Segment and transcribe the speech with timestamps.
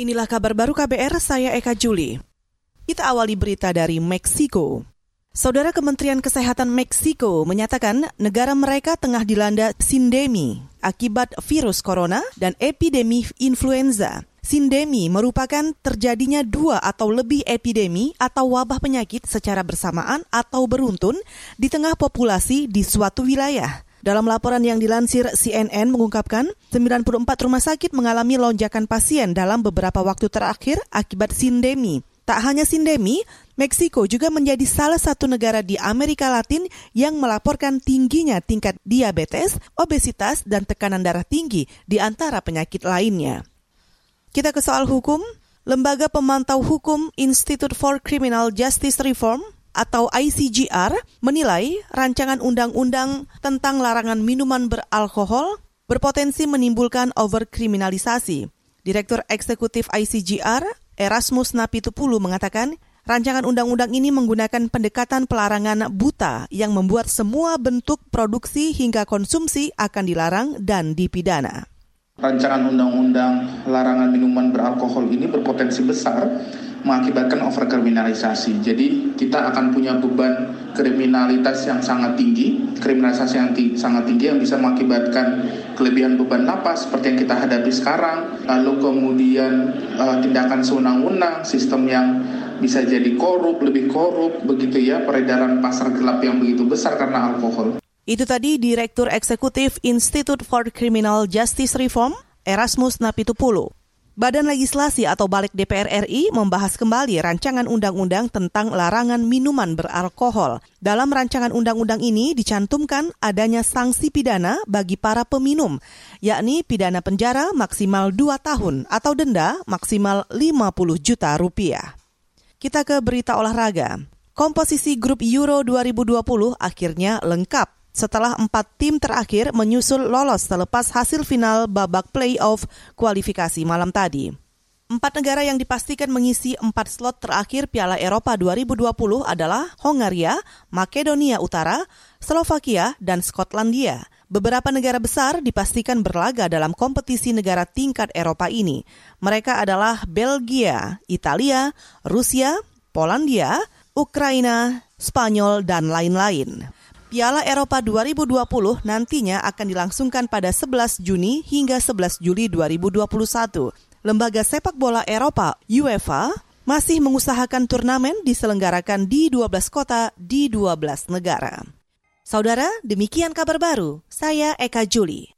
[0.00, 2.16] Inilah kabar baru KBR, saya Eka Juli.
[2.88, 4.80] Kita awali berita dari Meksiko.
[5.28, 13.28] Saudara Kementerian Kesehatan Meksiko menyatakan negara mereka tengah dilanda sindemi akibat virus corona dan epidemi
[13.36, 14.24] influenza.
[14.40, 21.20] Sindemi merupakan terjadinya dua atau lebih epidemi atau wabah penyakit secara bersamaan atau beruntun
[21.60, 23.84] di tengah populasi di suatu wilayah.
[24.00, 30.32] Dalam laporan yang dilansir CNN mengungkapkan, 94 rumah sakit mengalami lonjakan pasien dalam beberapa waktu
[30.32, 32.00] terakhir akibat sindemi.
[32.24, 33.20] Tak hanya sindemi,
[33.60, 36.64] Meksiko juga menjadi salah satu negara di Amerika Latin
[36.96, 43.44] yang melaporkan tingginya tingkat diabetes, obesitas, dan tekanan darah tinggi di antara penyakit lainnya.
[44.32, 45.20] Kita ke soal hukum.
[45.68, 54.20] Lembaga Pemantau Hukum Institute for Criminal Justice Reform atau ICGR menilai rancangan undang-undang tentang larangan
[54.20, 55.58] minuman beralkohol
[55.90, 58.46] berpotensi menimbulkan overkriminalisasi.
[58.86, 60.62] Direktur Eksekutif ICGR,
[60.94, 68.70] Erasmus Napitupulu mengatakan, rancangan undang-undang ini menggunakan pendekatan pelarangan buta yang membuat semua bentuk produksi
[68.70, 71.66] hingga konsumsi akan dilarang dan dipidana.
[72.20, 76.28] Rancangan undang-undang larangan minuman beralkohol ini berpotensi besar
[76.84, 78.64] mengakibatkan overkriminalisasi.
[78.64, 84.56] Jadi kita akan punya beban kriminalitas yang sangat tinggi, kriminalisasi yang sangat tinggi yang bisa
[84.56, 85.44] mengakibatkan
[85.76, 89.52] kelebihan beban lapas seperti yang kita hadapi sekarang, lalu kemudian
[89.96, 92.06] uh, tindakan sewenang-wenang, sistem yang
[92.60, 97.80] bisa jadi korup, lebih korup, begitu ya, peredaran pasar gelap yang begitu besar karena alkohol.
[98.04, 102.12] Itu tadi Direktur Eksekutif Institute for Criminal Justice Reform,
[102.44, 103.79] Erasmus Napitupulu.
[104.20, 110.60] Badan Legislasi atau Balik DPR RI membahas kembali rancangan undang-undang tentang larangan minuman beralkohol.
[110.76, 115.80] Dalam rancangan undang-undang ini dicantumkan adanya sanksi pidana bagi para peminum,
[116.20, 121.96] yakni pidana penjara maksimal 2 tahun atau denda maksimal 50 juta rupiah.
[122.60, 124.04] Kita ke berita olahraga.
[124.36, 131.66] Komposisi grup Euro 2020 akhirnya lengkap setelah empat tim terakhir menyusul lolos selepas hasil final
[131.66, 132.64] babak playoff
[132.94, 134.30] kualifikasi malam tadi.
[134.90, 140.34] Empat negara yang dipastikan mengisi empat slot terakhir Piala Eropa 2020 adalah Hongaria,
[140.74, 141.86] Makedonia Utara,
[142.18, 144.10] Slovakia, dan Skotlandia.
[144.26, 148.82] Beberapa negara besar dipastikan berlaga dalam kompetisi negara tingkat Eropa ini.
[149.22, 151.70] Mereka adalah Belgia, Italia,
[152.02, 152.58] Rusia,
[152.90, 153.62] Polandia,
[153.94, 156.66] Ukraina, Spanyol, dan lain-lain.
[157.10, 163.02] Piala Eropa 2020 nantinya akan dilangsungkan pada 11 Juni hingga 11 Juli 2021.
[164.06, 166.30] Lembaga sepak bola Eropa UEFA
[166.62, 171.58] masih mengusahakan turnamen diselenggarakan di 12 kota di 12 negara.
[172.22, 174.06] Saudara, demikian kabar baru.
[174.06, 175.34] Saya Eka Juli.